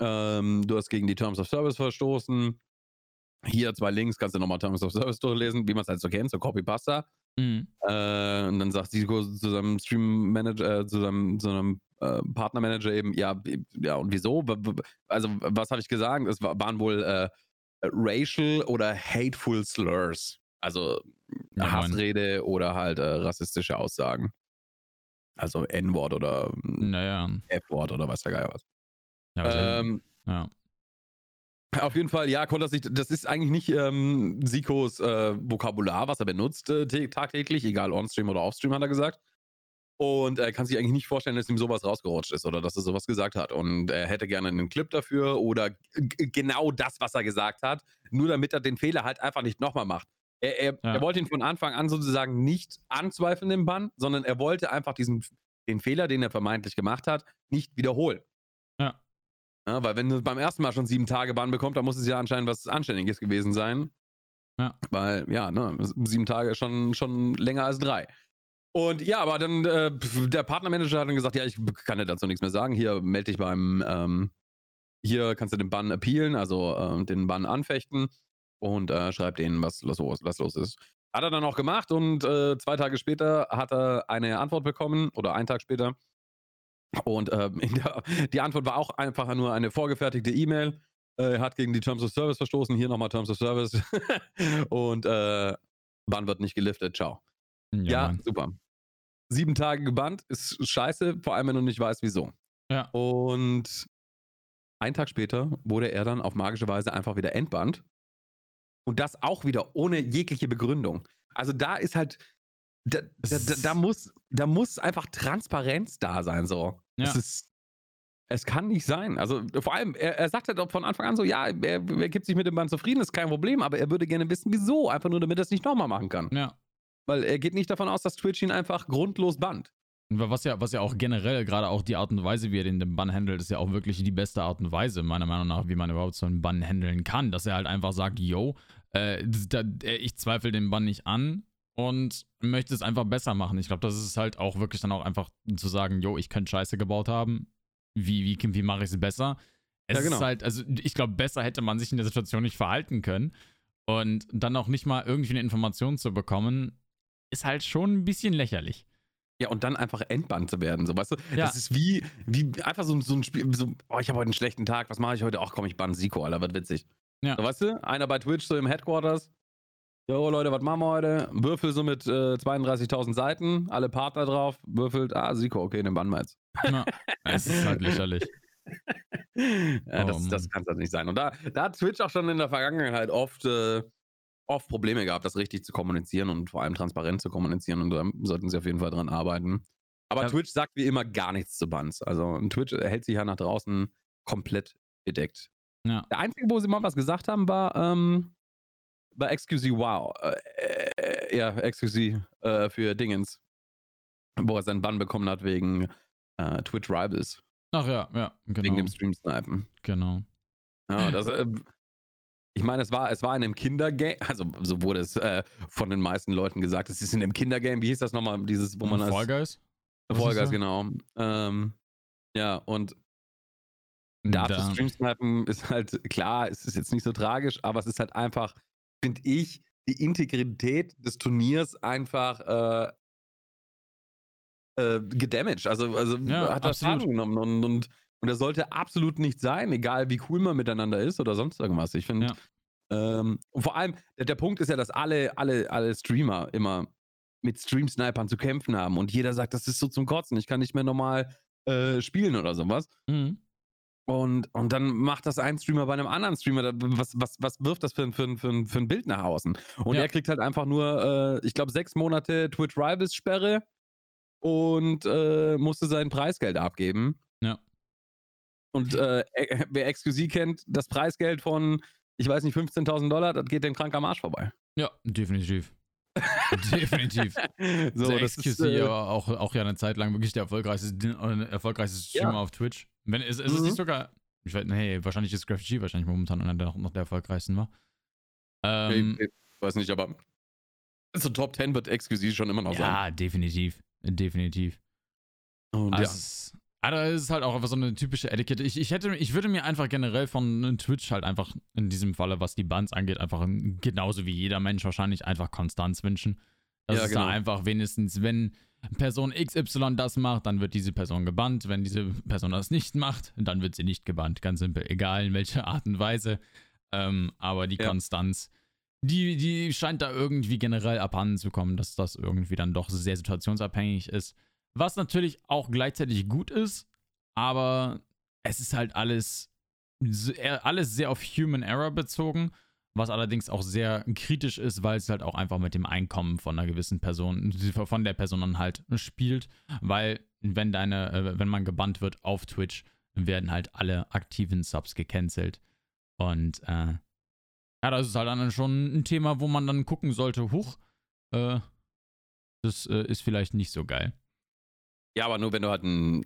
[0.00, 2.58] Ähm, du hast gegen die Terms of Service verstoßen.
[3.46, 6.08] Hier zwei Links, kannst du nochmal Terms of Service durchlesen, wie man es halt so
[6.08, 7.06] kennt, so Copy-Pasta.
[7.38, 7.68] Mhm.
[7.82, 12.92] Äh, und dann sagt Siko zu seinem Stream-Manager, äh, zu seinem, zu seinem äh, Partnermanager
[12.92, 13.38] eben, ja,
[13.76, 14.42] ja, und wieso?
[15.08, 16.26] Also, was habe ich gesagt?
[16.26, 17.28] Es waren wohl äh,
[17.82, 20.39] racial oder hateful slurs.
[20.60, 21.00] Also
[21.56, 24.32] Ja, Hassrede oder halt äh, rassistische Aussagen.
[25.36, 27.28] Also N-Wort oder mm, Naja.
[27.48, 28.62] F-Wort oder was der Geier was.
[29.36, 30.48] Ja, Ähm, ja.
[31.80, 36.08] auf jeden Fall, ja, konnte er sich, das ist eigentlich nicht ähm, Sikos äh, Vokabular,
[36.08, 39.20] was er benutzt äh, tä- tagtäglich, egal on-stream oder off-stream, hat er gesagt.
[39.98, 42.82] Und er kann sich eigentlich nicht vorstellen, dass ihm sowas rausgerutscht ist oder dass er
[42.82, 43.52] sowas gesagt hat.
[43.52, 48.28] Und er hätte gerne einen Clip dafür oder genau das, was er gesagt hat, nur
[48.28, 50.08] damit er den Fehler halt einfach nicht nochmal macht.
[50.42, 50.94] Er, er, Ja.
[50.94, 54.94] er wollte ihn von Anfang an sozusagen nicht anzweifeln im Bann, sondern er wollte einfach
[54.94, 55.22] diesen
[55.68, 58.20] den Fehler, den er vermeintlich gemacht hat, nicht wiederholen.
[58.80, 59.00] Ja.
[59.68, 62.06] Ja, weil wenn du beim ersten Mal schon sieben Tage Bann bekommst, dann muss es
[62.06, 63.92] ja anscheinend was Anständiges gewesen sein.
[64.58, 64.78] Ja.
[64.90, 68.08] Weil, ja, ne, sieben Tage ist schon, schon länger als drei.
[68.72, 69.90] Und ja, aber dann, äh,
[70.28, 72.74] der Partnermanager hat dann gesagt, ja, ich kann dir dazu nichts mehr sagen.
[72.74, 74.30] Hier melde dich beim, ähm,
[75.04, 78.08] hier kannst du den Bann appealen, also äh, den Bann anfechten
[78.60, 80.78] und äh, schreib denen, was los, was los ist.
[81.12, 85.08] Hat er dann auch gemacht und äh, zwei Tage später hat er eine Antwort bekommen
[85.14, 85.96] oder einen Tag später.
[87.04, 90.80] Und ähm, der, die Antwort war auch einfach nur eine vorgefertigte E-Mail.
[91.18, 92.76] Äh, Er hat gegen die Terms of Service verstoßen.
[92.76, 93.72] Hier nochmal Terms of Service.
[94.70, 95.54] und äh,
[96.06, 96.96] Bann wird nicht geliftet.
[96.96, 97.22] Ciao.
[97.74, 98.52] Ja, Ja, super.
[99.32, 102.32] Sieben Tage gebannt ist scheiße, vor allem wenn du nicht weißt, wieso.
[102.70, 102.88] Ja.
[102.90, 103.86] Und
[104.80, 107.84] einen Tag später wurde er dann auf magische Weise einfach wieder entbannt.
[108.90, 111.06] Und das auch wieder ohne jegliche Begründung.
[111.32, 112.18] Also da ist halt,
[112.84, 116.48] da, da, da, da, muss, da muss einfach Transparenz da sein.
[116.48, 116.80] So.
[116.96, 117.04] Ja.
[117.04, 117.48] Es, ist,
[118.28, 119.16] es kann nicht sein.
[119.16, 122.08] Also vor allem, er, er sagt halt auch von Anfang an so, ja, er, er
[122.08, 124.88] gibt sich mit dem Band zufrieden, ist kein Problem, aber er würde gerne wissen, wieso.
[124.88, 126.28] Einfach nur, damit er es nicht nochmal machen kann.
[126.32, 126.58] ja.
[127.06, 129.72] Weil er geht nicht davon aus, dass Twitch ihn einfach grundlos bannt.
[130.12, 132.80] Was ja, was ja auch generell, gerade auch die Art und Weise, wie er den,
[132.80, 135.68] den Bann handelt, ist ja auch wirklich die beste Art und Weise, meiner Meinung nach,
[135.68, 137.30] wie man überhaupt so einen Bann handeln kann.
[137.30, 138.56] Dass er halt einfach sagt, yo,
[138.92, 143.58] äh, da, äh, ich zweifle den Bann nicht an und möchte es einfach besser machen.
[143.58, 146.50] Ich glaube, das ist halt auch wirklich dann auch einfach zu sagen, yo, ich könnte
[146.50, 147.46] Scheiße gebaut haben.
[147.94, 149.36] Wie, wie, wie mache ich es besser?
[149.86, 150.16] Es Ja, genau.
[150.16, 153.32] ist halt, also ich glaube, besser hätte man sich in der Situation nicht verhalten können.
[153.86, 156.78] Und dann auch nicht mal irgendwie eine Information zu bekommen,
[157.32, 158.86] ist halt schon ein bisschen lächerlich.
[159.40, 161.16] Ja, und dann einfach entbannt zu werden, so weißt du?
[161.30, 161.36] Ja.
[161.46, 164.26] Das ist wie, wie einfach so, ein- so ein Spiel, so, oh, ich habe heute
[164.26, 165.40] einen schlechten Tag, was mache ich heute?
[165.40, 166.84] Ach komm, ich bann Siko, Alter, wird witzig.
[167.22, 167.36] Ja.
[167.36, 167.84] So, weißt du?
[167.84, 169.30] Einer bei Twitch so im Headquarters.
[170.10, 171.28] Jo, Leute, was machen wir heute?
[171.32, 176.10] Würfel so mit äh, 32.000 Seiten, alle Partner drauf, würfelt, ah, Siko, okay, den bannen
[176.10, 176.36] wir jetzt.
[176.64, 176.84] Ja,
[177.24, 178.26] es ist halt lächerlich.
[179.36, 181.08] ja, das, Oh, das kann halt nicht sein.
[181.08, 183.82] Und da, da hat Twitch auch schon in der Vergangenheit oft, äh,
[184.48, 187.80] oft Probleme gehabt, das richtig zu kommunizieren und vor allem transparent zu kommunizieren.
[187.80, 189.62] Und da sollten sie auf jeden Fall dran arbeiten.
[190.08, 190.28] Aber Ja.
[190.28, 192.02] Twitch sagt wie immer gar nichts zu Bans.
[192.02, 193.92] Also Twitch hält sich ja nach draußen
[194.24, 194.74] komplett
[195.06, 195.50] bedeckt.
[195.86, 196.06] Ja.
[196.10, 198.34] Der einzige, wo sie mal was gesagt haben, war ähm,
[199.14, 200.12] bei Excuse Wow.
[200.20, 203.40] Äh, äh, ja, Excuse äh, für Dingens.
[204.40, 205.88] Wo er seinen Bann bekommen hat wegen
[206.38, 207.42] äh, Twitch Rivals.
[207.72, 208.76] Ach ja, ja, Wegen genau.
[208.76, 209.66] dem Stream-Snipen.
[209.82, 210.22] Genau.
[210.90, 211.46] Ja, das, äh,
[212.54, 215.90] ich meine, es war, es war in einem Kindergame, also so wurde es äh, von
[215.90, 218.86] den meisten Leuten gesagt, es ist in einem Kindergame, wie hieß das nochmal, dieses, wo
[218.86, 219.60] man als Fall Guys?
[220.08, 220.86] Was Fall Guys, genau.
[221.16, 221.74] Ähm,
[222.36, 222.96] ja, und
[224.22, 228.00] da zu Stream-Snipen ist halt, klar, es ist jetzt nicht so tragisch, aber es ist
[228.00, 228.54] halt einfach,
[229.02, 232.92] finde ich, die Integrität des Turniers einfach äh,
[234.76, 235.66] äh, gedamaged.
[235.66, 236.80] Also, also Ja, hat das.
[236.80, 237.88] Schaden genommen und, und,
[238.20, 241.94] und das sollte absolut nicht sein, egal wie cool man miteinander ist oder sonst irgendwas.
[241.94, 242.34] Ich finde,
[242.90, 246.86] ähm, und vor allem, der, der Punkt ist ja, dass alle, alle, alle Streamer immer
[247.42, 250.60] mit Stream-Snipern zu kämpfen haben und jeder sagt, das ist so zum Kotzen, ich kann
[250.60, 252.88] nicht mehr normal äh, spielen oder sowas.
[253.08, 253.38] Mhm.
[254.06, 256.72] Und, und dann macht das ein Streamer bei einem anderen Streamer.
[256.74, 259.22] Was, was, was wirft das für, ein- für, ein- für, ein- für ein Bild nach
[259.22, 259.56] außen?
[259.84, 260.02] Und Ja.
[260.02, 263.62] er kriegt halt einfach nur, äh, ich glaube, sechs Monate Twitch Rivals Sperre
[264.42, 267.20] und äh, musste sein Preisgeld abgeben.
[267.40, 267.58] Ja.
[268.72, 271.80] Und äh, äh, wer XQC kennt, das Preisgeld von,
[272.16, 274.50] ich weiß nicht, 15.000 Dollar, das geht dem krank am Arsch vorbei.
[274.76, 275.72] Ja, definitiv.
[276.72, 277.34] definitiv.
[277.94, 280.94] So, der das ist, äh, ja auch, auch ja eine Zeit lang wirklich der erfolgreichste,
[281.06, 282.38] äh, erfolgreichste Streamer Ja.
[282.40, 282.86] auf Twitch.
[283.04, 283.64] Wenn, ist, ist es Mhm.
[283.66, 284.12] nicht sogar,
[284.44, 287.56] ich weiß, nee, wahrscheinlich ist Graph G wahrscheinlich momentan einer, der noch, noch der erfolgreichsten
[287.56, 287.70] war.
[288.64, 290.14] Ähm, ich, ich weiß nicht, aber
[291.16, 292.82] so Top 10 wird XQC schon immer noch sein.
[292.82, 293.80] ja, definitiv.
[294.02, 294.80] Definitiv.
[295.72, 296.59] Und Also, ja.
[296.82, 298.62] Aber das ist halt auch einfach so eine typische Etikette.
[298.62, 302.40] Ich, ich, hätte, ich würde mir einfach generell von Twitch halt einfach in diesem Falle,
[302.40, 306.38] was die Bands angeht, einfach ein- genauso wie jeder Mensch wahrscheinlich einfach Konstanz wünschen.
[306.86, 307.24] Das Ja, ist genau.
[307.26, 308.52] da einfach wenigstens, wenn
[308.96, 311.68] Person XY das macht, dann wird diese Person gebannt.
[311.68, 314.40] Wenn diese Person das nicht macht, dann wird sie nicht gebannt.
[314.40, 314.84] Ganz simpel.
[314.88, 316.40] Egal in welcher Art und Weise.
[316.92, 317.88] Ähm, aber die Ja.
[317.88, 318.48] Konstanz,
[319.02, 323.16] die, die scheint da irgendwie generell abhanden zu kommen, dass das irgendwie dann doch sehr
[323.18, 324.34] situationsabhängig ist.
[324.76, 326.88] Was natürlich auch gleichzeitig gut ist,
[327.36, 328.00] aber
[328.44, 329.50] es ist halt alles,
[330.02, 332.52] eher- alles sehr auf Human Error bezogen,
[332.96, 336.58] was allerdings auch sehr kritisch ist, weil es halt auch einfach mit dem Einkommen von
[336.58, 339.48] einer gewissen Person, von der Person dann halt spielt,
[339.80, 344.94] weil wenn deine, äh, wenn man gebannt wird auf Twitch, werden halt alle aktiven Subs
[344.94, 345.60] gecancelt
[346.18, 346.94] und äh,
[347.82, 350.78] ja, das ist halt dann schon ein Thema, wo man dann gucken sollte, huch,
[351.34, 351.60] äh,
[352.62, 354.12] das äh, ist vielleicht nicht so geil.
[355.16, 356.22] Ja, aber nur wenn du halt einen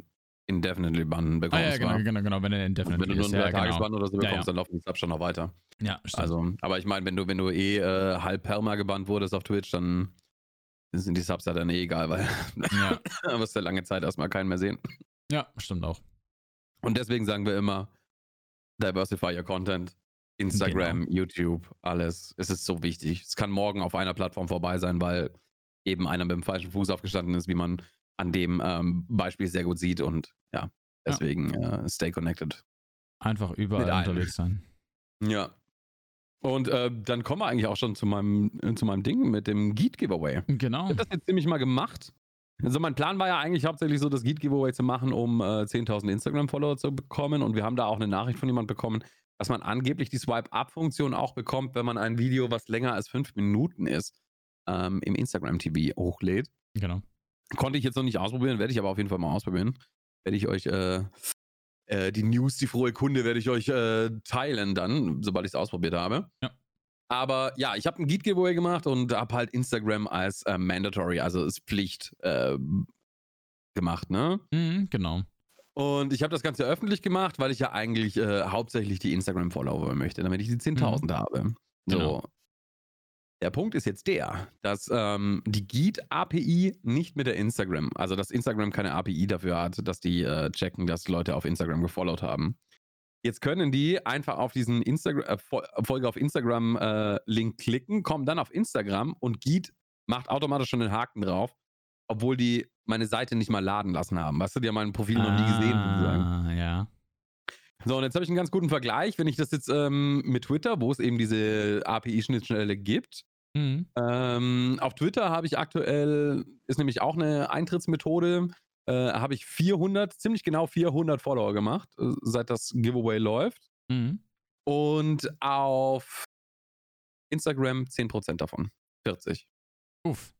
[0.47, 1.64] Indefinitely Bann Ah, bekommst.
[1.64, 3.59] ja, genau, genau, genau, wenn Und indefinitely wenn du nur einen Ja, genau.
[3.62, 4.53] Tagesbann oder so Ja, bekommst, ja.
[4.53, 5.55] dann laufen die Subs schon noch weiter.
[5.81, 6.20] Ja, stimmt.
[6.23, 9.42] Also, aber ich meine, wenn du, wenn du eh äh, halb Perma gebannt wurdest auf
[9.42, 10.14] Twitch, dann
[10.94, 12.20] sind die Subs ja dann eh egal, weil
[12.73, 13.01] ja.
[13.23, 14.79] da wirst du lange Zeit erstmal keinen mehr sehen.
[15.33, 16.01] ja, stimmt auch.
[16.83, 17.88] Und deswegen sagen wir immer,
[18.83, 19.97] diversify your content.
[20.37, 22.35] Instagram, YouTube, alles.
[22.37, 23.23] Es ist so wichtig.
[23.23, 25.31] Es kann morgen auf einer Plattform vorbei sein, weil
[25.87, 27.81] eben einer mit dem falschen Fuß aufgestanden ist, wie man
[28.16, 30.00] an dem ähm, Beispiel sehr gut sieht.
[30.00, 30.70] Und ja,
[31.07, 32.64] deswegen äh, stay connected.
[33.20, 34.62] Einfach überall Mit unterwegs sein.
[35.22, 35.55] Ja.
[36.40, 39.46] Und äh, dann kommen wir eigentlich auch schon zu meinem, äh, zu meinem Ding mit
[39.46, 40.42] dem Geet-Giveaway.
[40.46, 40.85] Genau.
[40.85, 42.12] Ich habe das jetzt ziemlich mal gemacht.
[42.62, 46.11] Also mein Plan war ja eigentlich hauptsächlich so, das Geet-Giveaway zu machen, um äh, 10.000
[46.11, 47.42] Instagram-Follower zu bekommen.
[47.42, 49.03] Und wir haben da auch eine Nachricht von jemandem bekommen,
[49.38, 53.35] dass man angeblich die Swipe-Up-Funktion auch bekommt, wenn man ein Video, was länger als fünf
[53.35, 54.14] Minuten ist,
[54.68, 56.48] ähm, im Instagram-TV hochlädt.
[56.74, 57.03] Genau.
[57.56, 59.78] Konnte ich jetzt noch nicht ausprobieren, werde ich aber auf jeden Fall mal ausprobieren.
[60.24, 61.04] Werde ich euch äh,
[61.86, 65.54] äh, die News, die frohe Kunde, werde ich euch äh, teilen dann, sobald ich es
[65.54, 66.30] ausprobiert habe.
[66.42, 66.50] Ja.
[67.10, 71.42] Aber ja, ich habe ein Geet-Giveaway gemacht und habe halt Instagram als äh, mandatory, also
[71.42, 72.56] als Pflicht äh,
[73.74, 74.40] gemacht, ne?
[74.50, 75.22] Mhm, genau.
[75.74, 79.94] Und ich habe das Ganze öffentlich gemacht, weil ich ja eigentlich äh, hauptsächlich die Instagram-Follower
[79.94, 81.54] möchte, damit ich die 10.000 habe.
[81.86, 81.98] So.
[81.98, 82.24] Genau.
[83.42, 88.31] Der Punkt ist jetzt der, dass ähm, die Geet-API nicht mit der Instagram, also dass
[88.31, 92.57] Instagram keine API dafür hat, dass die äh, checken, dass Leute auf Instagram gefollowt haben.
[93.23, 98.38] Jetzt können die einfach auf diesen Instagram, äh, Fol- Folge auf Instagram-Link klicken, kommen dann
[98.38, 99.73] auf Instagram und Geet
[100.07, 101.55] macht automatisch schon den Haken drauf,
[102.09, 104.38] obwohl die meine Seite nicht mal laden lassen haben.
[104.38, 105.73] Weißt du, die haben mein Profil noch nie gesehen.
[105.73, 106.23] sozusagen.
[106.23, 106.88] Ah, ja.
[107.87, 109.18] So, und jetzt habe ich einen ganz guten Vergleich.
[109.18, 113.25] Wenn ich das jetzt ähm, mit Twitter, wo es eben diese API-Schnittstelle gibt,
[113.57, 113.87] Mhm.
[113.97, 118.49] ähm, auf Twitter habe ich aktuell, ist nämlich auch eine Eintrittsmethode,
[118.87, 123.70] äh, habe ich 400, ziemlich genau 400 Follower gemacht, äh, seit das Giveaway läuft.
[123.88, 124.25] Mhm.
[124.66, 126.25] Und auf
[127.31, 128.70] Instagram 10% davon.
[129.07, 129.47] 40.
[130.05, 130.35] Uff.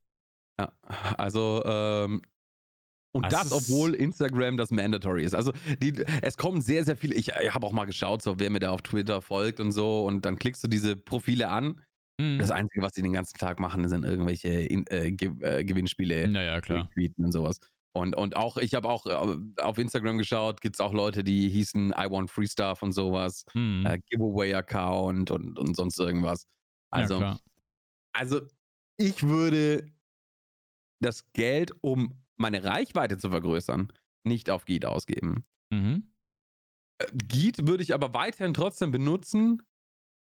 [0.59, 0.73] Ja,
[1.17, 2.21] also, ähm,
[3.15, 5.33] und Das das, obwohl Instagram das Mandatory ist.
[5.33, 7.15] Also, die, es kommen sehr, sehr viele.
[7.15, 10.05] Ich, ich habe auch mal geschaut, so wer mir da auf Twitter folgt und so.
[10.05, 11.81] Und dann klickst du diese Profile an.
[12.19, 12.39] Mhm.
[12.39, 16.27] Das Einzige, was die den ganzen Tag machen, sind irgendwelche in, äh, Ge äh, Gewinnspiele,
[16.27, 16.89] Naja, klar.
[17.17, 17.59] und sowas.
[17.93, 21.47] Und, und auch, ich habe auch äh, auf Instagram geschaut, gibt es auch Leute, die
[21.47, 23.85] hießen I want free stuff und sowas, Mhm.
[23.85, 26.45] äh, Giveaway-Account und, und sonst irgendwas.
[26.91, 27.39] Also, ja,
[28.13, 28.41] also
[28.97, 29.87] ich würde
[31.01, 33.91] das Geld, um meine Reichweite zu vergrößern,
[34.25, 35.45] nicht auf Geet ausgeben.
[35.71, 36.11] Mhm.
[37.01, 39.61] Äh, Geet würde ich aber weiterhin trotzdem benutzen,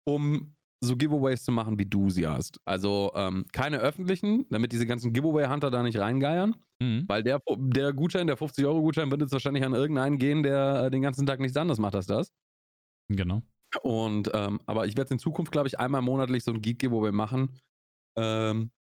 [0.07, 2.61] um so Giveaways zu machen, wie du sie hast.
[2.65, 7.05] Also ähm, keine öffentlichen, damit diese ganzen Giveaway-Hunter da nicht reingeiern, Mhm.
[7.09, 11.03] weil der, der Gutschein, der 50-Euro-Gutschein, wird jetzt wahrscheinlich an irgendeinen gehen, der äh, den
[11.03, 12.33] ganzen Tag nichts anderes macht als das.
[13.09, 13.43] Genau.
[13.83, 17.51] Und, ähm, aber ich werde in Zukunft, glaube ich, einmal monatlich so ein Geek-Giveaway machen.
[18.17, 18.71] Ähm,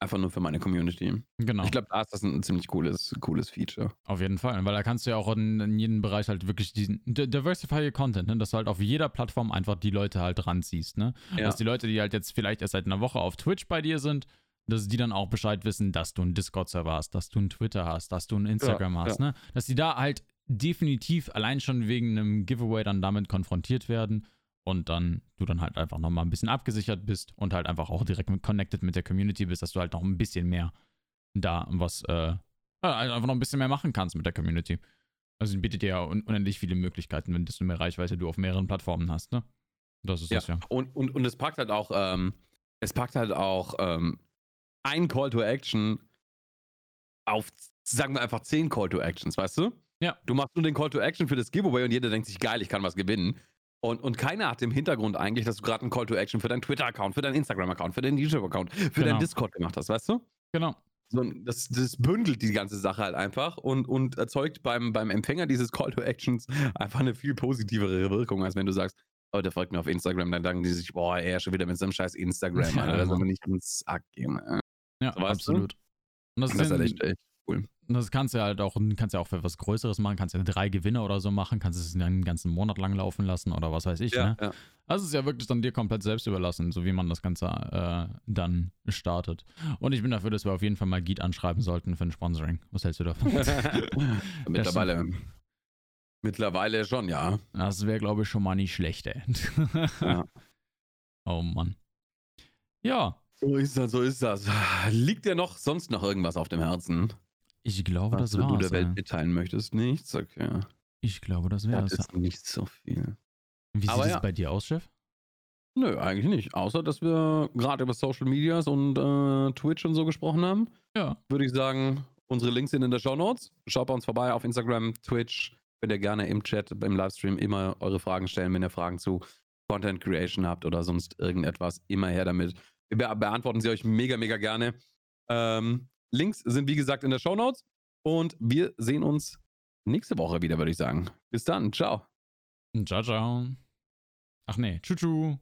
[0.00, 1.22] einfach nur für meine Community.
[1.38, 1.64] Genau.
[1.64, 3.92] Ich glaube, da ist das ein ziemlich cooles, cooles Feature.
[4.04, 6.72] Auf jeden Fall, weil da kannst du ja auch in, in jedem Bereich halt wirklich
[6.72, 8.36] diesen Diversify your Content, ne?
[8.38, 11.12] dass du halt auf jeder Plattform einfach die Leute halt ranziehst, ne?
[11.36, 11.44] Ja.
[11.44, 13.98] Dass die Leute, die halt jetzt vielleicht erst seit einer Woche auf Twitch bei dir
[13.98, 14.26] sind,
[14.66, 17.84] dass die dann auch Bescheid wissen, dass du einen Discord-Server hast, dass du einen Twitter
[17.84, 19.34] hast, dass du einen Instagram Ja, hast, ne?
[19.52, 24.26] Dass die da halt definitiv allein schon wegen einem Giveaway dann damit konfrontiert werden
[24.64, 28.04] und dann du dann halt einfach nochmal ein bisschen abgesichert bist und halt einfach auch
[28.04, 30.72] direkt mit connected mit der Community bist, dass du halt noch ein bisschen mehr
[31.34, 32.34] da was, äh,
[32.82, 34.78] einfach noch ein bisschen mehr machen kannst mit der Community.
[35.38, 38.66] Also bietet dir ja un unendlich viele Möglichkeiten, wenn desto mehr Reichweite du auf mehreren
[38.66, 39.42] Plattformen hast, ne?
[40.02, 40.38] Das ist Ja.
[40.38, 40.58] das ja.
[40.68, 42.34] Und, und, und es packt halt auch, ähm,
[42.80, 44.18] es packt halt auch ähm,
[44.82, 45.98] ein Call to Action
[47.26, 47.48] auf,
[47.84, 49.72] sagen wir einfach, zehn Call to Actions, weißt du?
[50.02, 50.18] Ja.
[50.26, 52.62] Du machst nur den Call to Action für das Giveaway und jeder denkt sich, geil,
[52.62, 53.38] ich kann was gewinnen.
[53.82, 56.48] Und, und keiner hat im Hintergrund eigentlich, dass du gerade einen Call to Action für
[56.48, 59.06] deinen Twitter-Account, für deinen Instagram-Account, für deinen YouTube-Account, für Genau.
[59.06, 60.20] deinen Discord gemacht hast, weißt du?
[60.52, 60.76] Genau.
[61.12, 65.46] So, das, das bündelt die ganze Sache halt einfach und, und erzeugt beim, beim Empfänger
[65.46, 68.96] dieses Call to Actions einfach eine viel positivere Wirkung, als wenn du sagst,
[69.32, 71.78] oh, der folgt mir auf Instagram, dann denken die sich, boah, er schon wieder mit
[71.78, 74.40] seinem scheiß Instagram, Ja, Alter, da soll man nicht ins Sack gehen.
[75.02, 75.26] Ja, du?
[75.26, 75.74] absolut.
[76.36, 77.16] Und das, Das ist halt echt, echt
[77.48, 77.64] cool.
[77.88, 80.68] Das kannst du halt auch, kannst ja auch für was Größeres machen, kannst ja drei
[80.68, 83.98] Gewinne oder so machen, kannst es einen ganzen Monat lang laufen lassen oder was weiß
[84.00, 84.36] ich, ne?
[84.40, 84.52] ja.
[84.86, 87.46] Also es ist ja wirklich dann dir komplett selbst überlassen, so wie man das Ganze
[87.46, 89.44] äh, dann startet.
[89.78, 92.12] Und ich bin dafür, dass wir auf jeden Fall mal Geet anschreiben sollten für ein
[92.12, 92.60] Sponsoring.
[92.70, 93.32] Was hältst du davon?
[94.48, 95.08] mittlerweile,
[96.22, 97.38] mittlerweile schon, ja.
[97.52, 99.22] Das wäre, glaube ich, schon mal nicht schlecht, ey.
[100.00, 100.24] Ja.
[101.24, 101.76] Oh Mann.
[102.82, 104.48] Ja, So ist das, so ist das.
[104.90, 107.12] Liegt dir noch sonst noch irgendwas auf dem Herzen,
[107.62, 108.58] ich glaube, was das du war's.
[108.58, 109.74] der Welt mitteilen möchtest?
[109.74, 110.14] Nichts?
[110.14, 110.60] Okay.
[111.00, 111.98] Ich glaube, das wäre das es.
[112.00, 113.16] ist nicht so viel.
[113.72, 114.18] Wie sieht aber es ja.
[114.18, 114.88] bei dir aus, Chef?
[115.78, 116.54] Nö, eigentlich nicht.
[116.54, 120.68] Außer, dass wir gerade über Social Medias und äh, Twitch und so gesprochen haben.
[120.96, 121.16] Ja.
[121.28, 123.52] Würde ich sagen, unsere Links sind in der Show Notes.
[123.68, 125.56] Schaut bei uns vorbei auf Instagram, Twitch.
[125.80, 129.20] Könnt ihr gerne im Chat, im Livestream immer eure Fragen stellen, wenn ihr Fragen zu
[129.70, 131.80] Content Creation habt oder sonst irgendetwas.
[131.86, 132.54] Immer her damit.
[132.90, 134.74] Wir be beantworten sie euch mega, mega gerne.
[135.30, 137.64] Ähm, Links sind wie gesagt in der Show Notes.
[138.04, 139.38] Und wir sehen uns
[139.86, 141.10] nächste Woche wieder, würde ich sagen.
[141.30, 141.72] Bis dann.
[141.72, 142.06] Ciao.
[142.86, 143.46] Ciao, ciao.
[144.46, 145.38] Ach nee, tschu tschu.